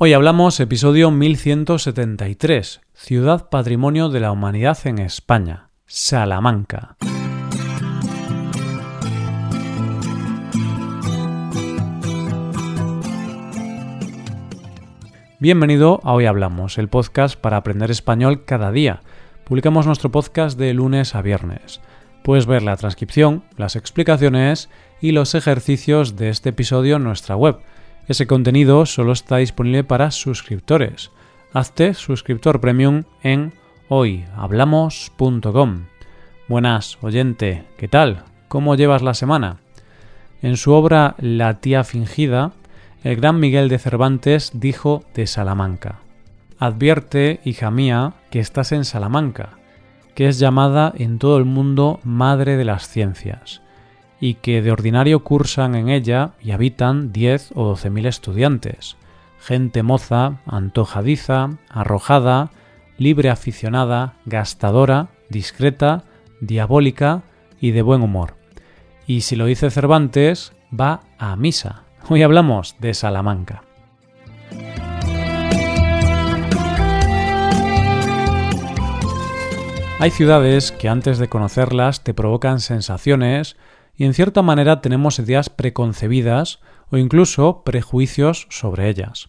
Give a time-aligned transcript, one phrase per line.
[0.00, 6.96] Hoy hablamos episodio 1173, Ciudad Patrimonio de la Humanidad en España, Salamanca.
[15.40, 19.00] Bienvenido a Hoy Hablamos, el podcast para aprender español cada día.
[19.42, 21.80] Publicamos nuestro podcast de lunes a viernes.
[22.22, 24.70] Puedes ver la transcripción, las explicaciones
[25.00, 27.58] y los ejercicios de este episodio en nuestra web
[28.08, 31.12] ese contenido solo está disponible para suscriptores.
[31.52, 33.52] Hazte suscriptor premium en
[33.88, 35.84] hoyhablamos.com.
[36.48, 38.24] Buenas, oyente, ¿qué tal?
[38.48, 39.58] ¿Cómo llevas la semana?
[40.40, 42.52] En su obra La tía fingida,
[43.04, 46.00] el gran Miguel de Cervantes dijo de Salamanca.
[46.58, 49.50] Advierte, hija mía, que estás en Salamanca,
[50.14, 53.60] que es llamada en todo el mundo Madre de las Ciencias
[54.20, 58.96] y que de ordinario cursan en ella y habitan diez o doce mil estudiantes,
[59.40, 62.50] gente moza, antojadiza, arrojada,
[62.96, 66.04] libre aficionada, gastadora, discreta,
[66.40, 67.22] diabólica
[67.60, 68.34] y de buen humor.
[69.06, 71.84] Y si lo dice Cervantes, va a misa.
[72.08, 73.62] Hoy hablamos de Salamanca.
[80.00, 83.56] Hay ciudades que antes de conocerlas te provocan sensaciones
[83.98, 86.60] y en cierta manera tenemos ideas preconcebidas
[86.90, 89.28] o incluso prejuicios sobre ellas.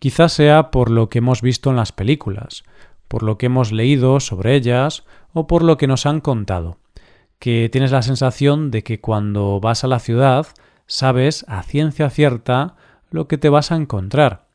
[0.00, 2.64] Quizás sea por lo que hemos visto en las películas,
[3.06, 6.78] por lo que hemos leído sobre ellas o por lo que nos han contado,
[7.38, 10.48] que tienes la sensación de que cuando vas a la ciudad
[10.86, 12.74] sabes a ciencia cierta
[13.10, 14.46] lo que te vas a encontrar.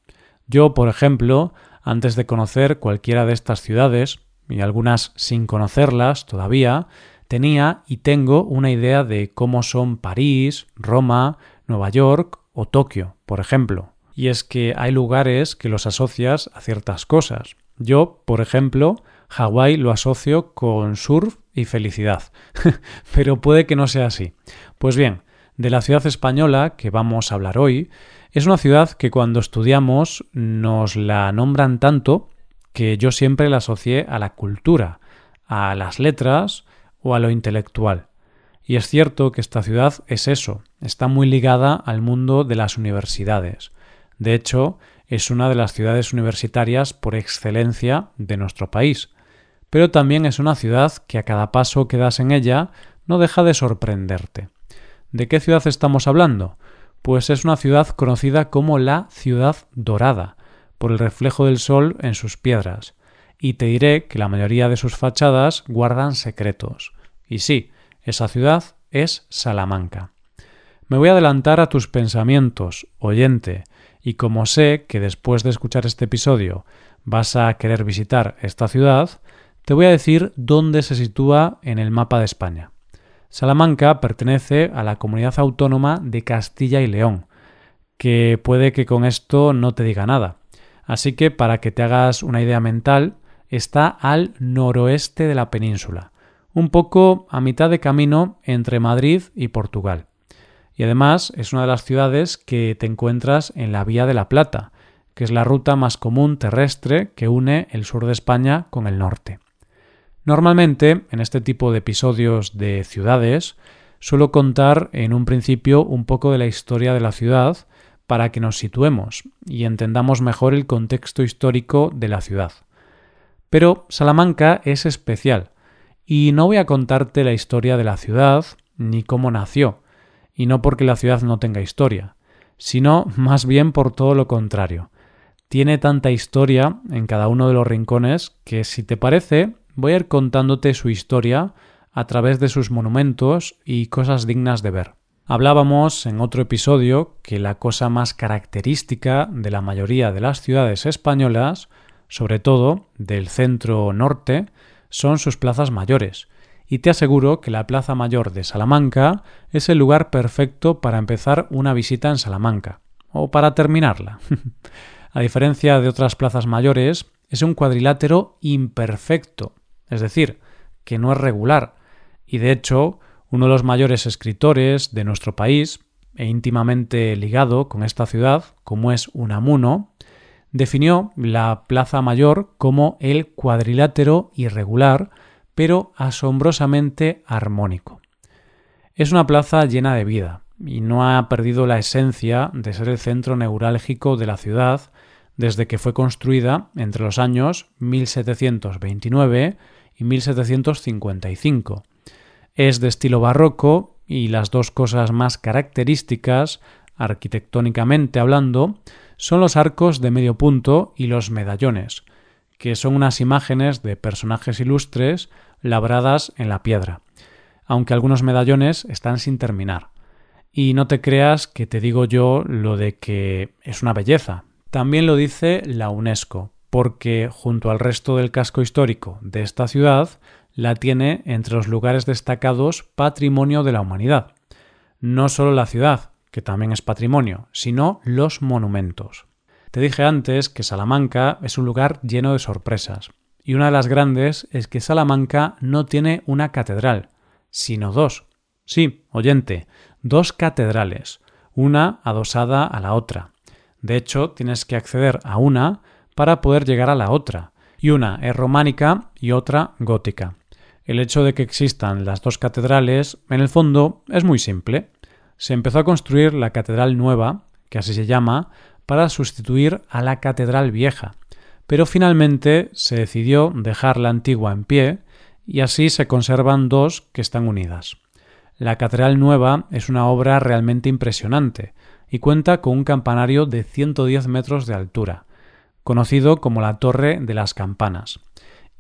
[0.48, 6.88] Yo, por ejemplo, antes de conocer cualquiera de estas ciudades, y algunas sin conocerlas todavía,
[7.30, 13.40] tenía y tengo una idea de cómo son París, Roma, Nueva York o Tokio, por
[13.40, 13.94] ejemplo.
[14.16, 17.56] Y es que hay lugares que los asocias a ciertas cosas.
[17.78, 18.98] Yo, por ejemplo,
[19.30, 22.24] Hawái lo asocio con surf y felicidad.
[23.14, 24.34] Pero puede que no sea así.
[24.80, 25.22] Pues bien,
[25.56, 27.92] de la ciudad española que vamos a hablar hoy,
[28.32, 32.30] es una ciudad que cuando estudiamos nos la nombran tanto
[32.74, 35.00] que yo siempre la asocié a la cultura,
[35.46, 36.66] a las letras
[37.02, 38.08] o a lo intelectual.
[38.64, 42.78] Y es cierto que esta ciudad es eso, está muy ligada al mundo de las
[42.78, 43.72] universidades.
[44.20, 44.78] De hecho,
[45.08, 49.10] es una de las ciudades universitarias por excelencia de nuestro país.
[49.72, 52.70] Pero también es una ciudad que a cada paso que das en ella
[53.08, 54.50] no deja de sorprenderte.
[55.12, 56.58] ¿De qué ciudad estamos hablando?
[57.02, 60.38] Pues es una ciudad conocida como la Ciudad Dorada,
[60.78, 62.94] por el reflejo del sol en sus piedras,
[63.40, 66.94] y te diré que la mayoría de sus fachadas guardan secretos.
[67.28, 67.72] Y sí,
[68.04, 70.12] esa ciudad es Salamanca.
[70.88, 73.64] Me voy a adelantar a tus pensamientos, oyente,
[74.02, 76.66] y como sé que después de escuchar este episodio
[77.06, 79.22] vas a querer visitar esta ciudad,
[79.66, 82.72] te voy a decir dónde se sitúa en el mapa de España.
[83.30, 87.28] Salamanca pertenece a la comunidad autónoma de Castilla y León,
[87.98, 90.38] que puede que con esto no te diga nada.
[90.86, 93.18] Así que para que te hagas una idea mental,
[93.50, 96.12] está al noroeste de la península,
[96.54, 100.06] un poco a mitad de camino entre Madrid y Portugal.
[100.76, 104.30] Y además es una de las ciudades que te encuentras en la Vía de la
[104.30, 104.72] Plata,
[105.14, 108.98] que es la ruta más común terrestre que une el sur de España con el
[108.98, 109.40] norte.
[110.24, 113.58] Normalmente, en este tipo de episodios de ciudades,
[114.00, 117.58] suelo contar en un principio un poco de la historia de la ciudad
[118.08, 122.54] para que nos situemos y entendamos mejor el contexto histórico de la ciudad.
[123.50, 125.52] Pero Salamanca es especial,
[126.06, 128.46] y no voy a contarte la historia de la ciudad
[128.78, 129.82] ni cómo nació,
[130.34, 132.16] y no porque la ciudad no tenga historia,
[132.58, 134.92] sino más bien por todo lo contrario.
[135.48, 139.96] Tiene tanta historia en cada uno de los rincones que si te parece voy a
[139.98, 141.54] ir contándote su historia
[141.92, 144.94] a través de sus monumentos y cosas dignas de ver.
[145.26, 150.86] Hablábamos en otro episodio que la cosa más característica de la mayoría de las ciudades
[150.86, 151.70] españolas
[152.10, 154.48] sobre todo del centro norte,
[154.90, 156.28] son sus plazas mayores,
[156.68, 161.48] y te aseguro que la Plaza Mayor de Salamanca es el lugar perfecto para empezar
[161.50, 164.20] una visita en Salamanca, o para terminarla.
[165.12, 169.54] A diferencia de otras plazas mayores, es un cuadrilátero imperfecto,
[169.90, 170.40] es decir,
[170.84, 171.76] que no es regular,
[172.26, 173.00] y de hecho,
[173.32, 175.80] uno de los mayores escritores de nuestro país,
[176.16, 179.94] e íntimamente ligado con esta ciudad, como es Unamuno,
[180.52, 185.12] definió la Plaza Mayor como el cuadrilátero irregular,
[185.56, 188.02] pero asombrosamente armónico.
[188.96, 192.98] Es una plaza llena de vida y no ha perdido la esencia de ser el
[192.98, 194.92] centro neurálgico de la ciudad,
[195.38, 199.58] desde que fue construida entre los años 1729
[199.96, 201.84] y 1755.
[202.56, 206.60] Es de estilo barroco y las dos cosas más características,
[206.98, 208.80] arquitectónicamente hablando,
[209.20, 212.04] son los arcos de medio punto y los medallones,
[212.58, 215.30] que son unas imágenes de personajes ilustres
[215.62, 217.02] labradas en la piedra,
[217.66, 219.90] aunque algunos medallones están sin terminar.
[220.54, 224.46] Y no te creas que te digo yo lo de que es una belleza.
[224.72, 230.10] También lo dice la UNESCO, porque junto al resto del casco histórico de esta ciudad,
[230.54, 234.34] la tiene entre los lugares destacados Patrimonio de la Humanidad.
[235.02, 239.28] No solo la ciudad, que también es patrimonio, sino los monumentos.
[239.72, 243.12] Te dije antes que Salamanca es un lugar lleno de sorpresas,
[243.44, 247.10] y una de las grandes es que Salamanca no tiene una catedral,
[247.50, 248.26] sino dos.
[248.66, 249.68] Sí, oyente,
[250.02, 251.20] dos catedrales,
[251.54, 253.34] una adosada a la otra.
[253.82, 255.82] De hecho, tienes que acceder a una
[256.16, 260.36] para poder llegar a la otra, y una es románica y otra gótica.
[260.84, 264.90] El hecho de que existan las dos catedrales, en el fondo, es muy simple.
[265.40, 268.50] Se empezó a construir la catedral nueva, que así se llama,
[268.86, 271.14] para sustituir a la catedral vieja,
[271.66, 275.00] pero finalmente se decidió dejar la antigua en pie
[275.48, 277.98] y así se conservan dos que están unidas.
[278.58, 281.74] La Catedral Nueva es una obra realmente impresionante
[282.12, 285.24] y cuenta con un campanario de 110 metros de altura,
[285.86, 288.20] conocido como la Torre de las Campanas,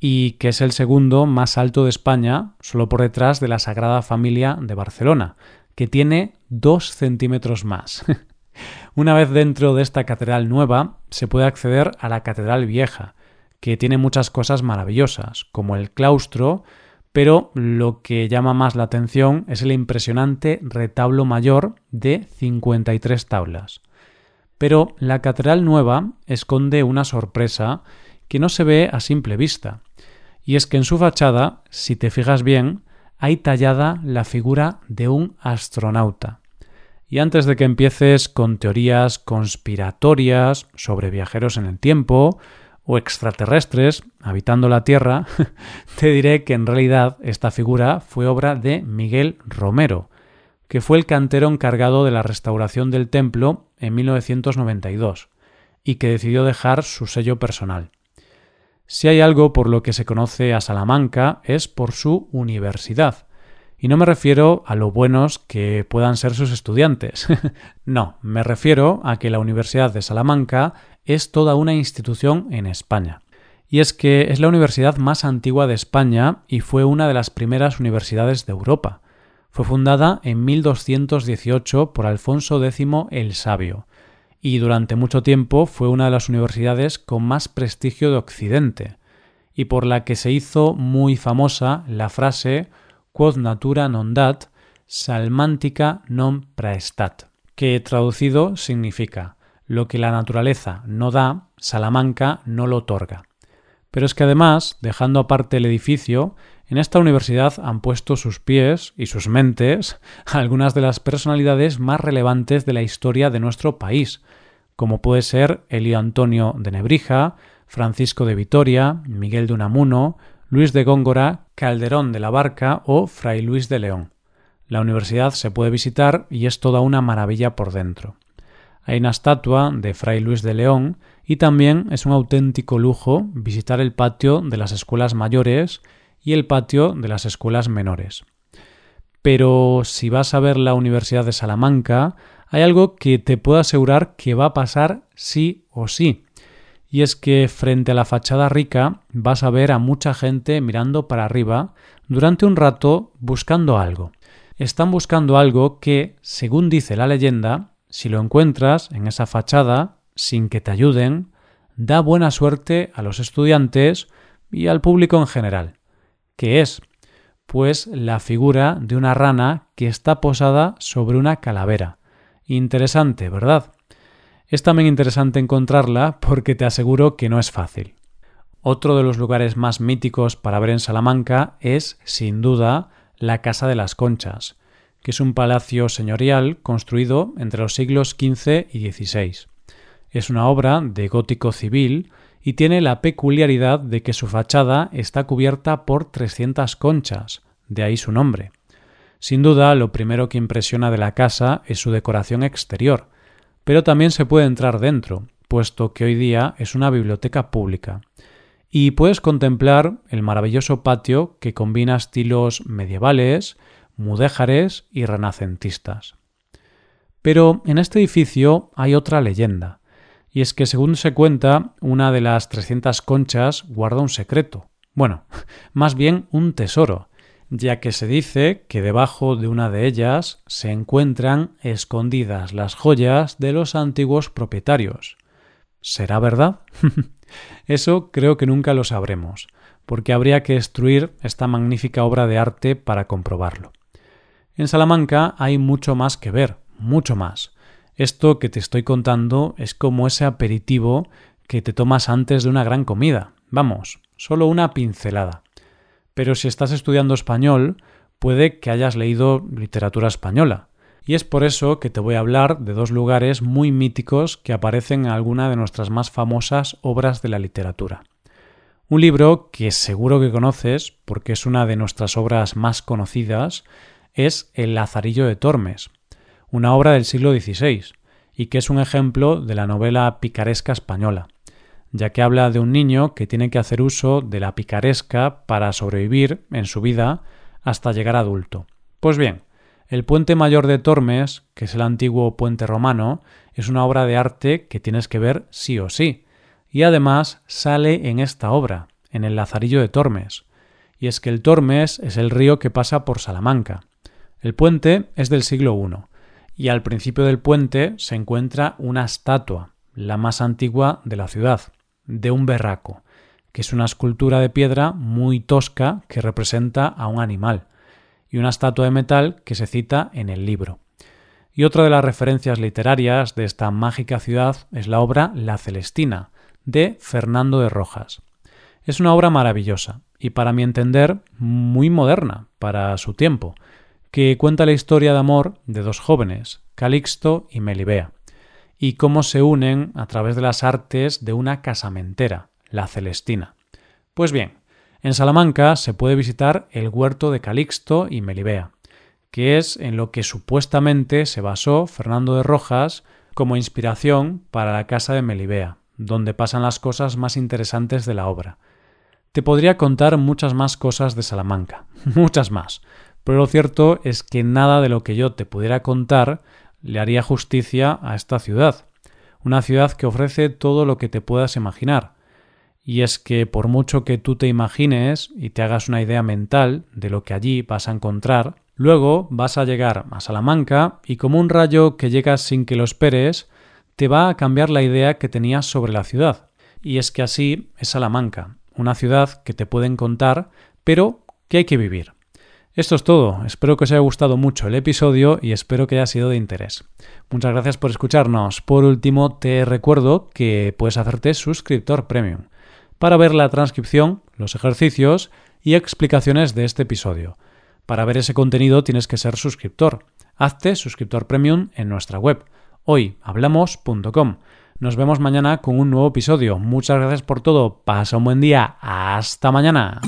[0.01, 4.01] y que es el segundo más alto de España, solo por detrás de la Sagrada
[4.01, 5.35] Familia de Barcelona,
[5.79, 8.03] que tiene dos centímetros más.
[8.95, 13.15] Una vez dentro de esta catedral nueva, se puede acceder a la catedral vieja,
[13.61, 16.65] que tiene muchas cosas maravillosas, como el claustro,
[17.13, 23.79] pero lo que llama más la atención es el impresionante retablo mayor de 53 tablas.
[24.57, 27.83] Pero la Catedral Nueva esconde una sorpresa
[28.27, 29.79] que no se ve a simple vista,
[30.43, 32.83] y es que en su fachada, si te fijas bien,
[33.19, 36.39] hay tallada la figura de un astronauta.
[37.09, 42.39] Y antes de que empieces con teorías conspiratorias sobre viajeros en el tiempo
[42.85, 45.27] o extraterrestres habitando la Tierra,
[45.99, 50.09] te diré que en realidad esta figura fue obra de Miguel Romero,
[50.67, 55.29] que fue el cantero encargado de la restauración del templo en 1992
[55.83, 57.91] y que decidió dejar su sello personal.
[58.91, 63.27] Si hay algo por lo que se conoce a Salamanca es por su universidad.
[63.77, 67.27] Y no me refiero a lo buenos que puedan ser sus estudiantes.
[67.85, 70.73] no, me refiero a que la Universidad de Salamanca
[71.05, 73.21] es toda una institución en España.
[73.67, 77.29] Y es que es la universidad más antigua de España y fue una de las
[77.29, 79.01] primeras universidades de Europa.
[79.51, 83.85] Fue fundada en 1218 por Alfonso X el Sabio,
[84.41, 88.97] y durante mucho tiempo fue una de las universidades con más prestigio de Occidente,
[89.53, 92.69] y por la que se hizo muy famosa la frase
[93.11, 94.47] Quod natura non dat,
[94.87, 97.27] salmantica non praestat,
[97.57, 99.35] que traducido significa
[99.67, 103.23] lo que la naturaleza no da, Salamanca no lo otorga.
[103.91, 106.35] Pero es que además, dejando aparte el edificio,
[106.69, 111.99] en esta universidad han puesto sus pies y sus mentes algunas de las personalidades más
[111.99, 114.21] relevantes de la historia de nuestro país,
[114.75, 117.35] como puede ser Elio Antonio de Nebrija,
[117.65, 120.17] Francisco de Vitoria, Miguel de Unamuno,
[120.47, 124.13] Luis de Góngora, Calderón de la Barca o Fray Luis de León.
[124.67, 128.15] La universidad se puede visitar y es toda una maravilla por dentro.
[128.83, 133.79] Hay una estatua de Fray Luis de León y también es un auténtico lujo visitar
[133.79, 135.81] el patio de las escuelas mayores
[136.21, 138.23] y el patio de las escuelas menores.
[139.21, 142.15] Pero si vas a ver la Universidad de Salamanca,
[142.47, 146.25] hay algo que te puedo asegurar que va a pasar sí o sí.
[146.89, 151.07] Y es que frente a la fachada rica vas a ver a mucha gente mirando
[151.07, 151.73] para arriba
[152.07, 154.11] durante un rato buscando algo.
[154.57, 160.49] Están buscando algo que, según dice la leyenda, si lo encuentras en esa fachada, sin
[160.49, 161.31] que te ayuden,
[161.75, 164.07] da buena suerte a los estudiantes
[164.51, 165.78] y al público en general.
[166.39, 166.81] ¿Qué es?
[167.47, 171.97] Pues la figura de una rana que está posada sobre una calavera.
[172.45, 173.73] Interesante, ¿verdad?
[174.47, 177.95] Es también interesante encontrarla porque te aseguro que no es fácil.
[178.61, 183.67] Otro de los lugares más míticos para ver en Salamanca es, sin duda, la Casa
[183.67, 184.55] de las Conchas,
[185.03, 189.35] que es un palacio señorial construido entre los siglos XV y XVI.
[190.09, 192.13] Es una obra de gótico civil
[192.49, 197.95] y tiene la peculiaridad de que su fachada está cubierta por 300 conchas, de ahí
[197.95, 198.51] su nombre.
[199.19, 203.05] Sin duda, lo primero que impresiona de la casa es su decoración exterior,
[203.63, 208.01] pero también se puede entrar dentro, puesto que hoy día es una biblioteca pública.
[208.67, 213.57] Y puedes contemplar el maravilloso patio que combina estilos medievales,
[213.95, 216.15] mudéjares y renacentistas.
[217.21, 219.78] Pero en este edificio hay otra leyenda,
[220.31, 224.69] y es que según se cuenta, una de las 300 conchas guarda un secreto.
[224.93, 225.23] Bueno,
[225.73, 227.09] más bien un tesoro,
[227.49, 233.39] ya que se dice que debajo de una de ellas se encuentran escondidas las joyas
[233.39, 235.17] de los antiguos propietarios.
[235.81, 236.61] ¿Será verdad?
[237.65, 239.47] Eso creo que nunca lo sabremos,
[239.85, 243.71] porque habría que destruir esta magnífica obra de arte para comprobarlo.
[244.55, 247.53] En Salamanca hay mucho más que ver, mucho más.
[247.99, 251.09] Esto que te estoy contando es como ese aperitivo
[251.47, 253.33] que te tomas antes de una gran comida.
[253.49, 255.43] Vamos, solo una pincelada.
[256.13, 257.83] Pero si estás estudiando español,
[258.17, 260.69] puede que hayas leído literatura española.
[261.05, 264.53] Y es por eso que te voy a hablar de dos lugares muy míticos que
[264.53, 268.03] aparecen en alguna de nuestras más famosas obras de la literatura.
[268.87, 273.65] Un libro que seguro que conoces, porque es una de nuestras obras más conocidas,
[274.13, 275.91] es El Lazarillo de Tormes,
[276.51, 277.83] una obra del siglo XVI,
[278.33, 281.27] y que es un ejemplo de la novela picaresca española,
[281.91, 285.73] ya que habla de un niño que tiene que hacer uso de la picaresca para
[285.73, 287.21] sobrevivir en su vida
[287.63, 288.65] hasta llegar adulto.
[288.99, 289.43] Pues bien,
[289.87, 293.21] el puente mayor de Tormes, que es el antiguo puente romano,
[293.53, 296.25] es una obra de arte que tienes que ver sí o sí,
[296.71, 300.45] y además sale en esta obra, en el Lazarillo de Tormes.
[300.99, 303.81] Y es que el Tormes es el río que pasa por Salamanca.
[304.41, 306.08] El puente es del siglo I,
[306.59, 311.61] y al principio del puente se encuentra una estatua, la más antigua de la ciudad,
[312.05, 313.01] de un berraco,
[313.53, 317.67] que es una escultura de piedra muy tosca que representa a un animal,
[318.29, 320.79] y una estatua de metal que se cita en el libro.
[321.53, 326.31] Y otra de las referencias literarias de esta mágica ciudad es la obra La Celestina,
[326.65, 328.21] de Fernando de Rojas.
[328.83, 333.55] Es una obra maravillosa y, para mi entender, muy moderna para su tiempo,
[334.11, 338.11] que cuenta la historia de amor de dos jóvenes, Calixto y Melibea,
[338.77, 343.55] y cómo se unen a través de las artes de una casamentera, la Celestina.
[344.13, 344.59] Pues bien,
[345.01, 348.71] en Salamanca se puede visitar el huerto de Calixto y Melibea,
[349.31, 353.03] que es en lo que supuestamente se basó Fernando de Rojas
[353.35, 358.27] como inspiración para la casa de Melibea, donde pasan las cosas más interesantes de la
[358.27, 358.57] obra.
[359.31, 361.85] Te podría contar muchas más cosas de Salamanca,
[362.15, 362.81] muchas más,
[363.29, 366.41] pero lo cierto es que nada de lo que yo te pudiera contar
[366.81, 368.87] le haría justicia a esta ciudad,
[369.45, 372.15] una ciudad que ofrece todo lo que te puedas imaginar.
[372.83, 376.85] Y es que por mucho que tú te imagines y te hagas una idea mental
[376.91, 381.39] de lo que allí vas a encontrar, luego vas a llegar a Salamanca y como
[381.39, 383.47] un rayo que llegas sin que lo esperes,
[383.95, 386.49] te va a cambiar la idea que tenías sobre la ciudad.
[386.81, 390.49] Y es que así es Salamanca, una ciudad que te pueden contar,
[390.83, 392.17] pero que hay que vivir.
[392.75, 396.05] Esto es todo, espero que os haya gustado mucho el episodio y espero que haya
[396.05, 396.85] sido de interés.
[397.29, 398.61] Muchas gracias por escucharnos.
[398.61, 402.43] Por último, te recuerdo que puedes hacerte suscriptor premium
[402.99, 407.37] para ver la transcripción, los ejercicios y explicaciones de este episodio.
[407.85, 410.05] Para ver ese contenido tienes que ser suscriptor.
[410.35, 412.45] Hazte suscriptor premium en nuestra web
[412.85, 414.37] hoyhablamos.com.
[414.79, 416.59] Nos vemos mañana con un nuevo episodio.
[416.59, 417.81] Muchas gracias por todo.
[417.83, 418.77] Pasa un buen día.
[418.79, 420.01] Hasta mañana.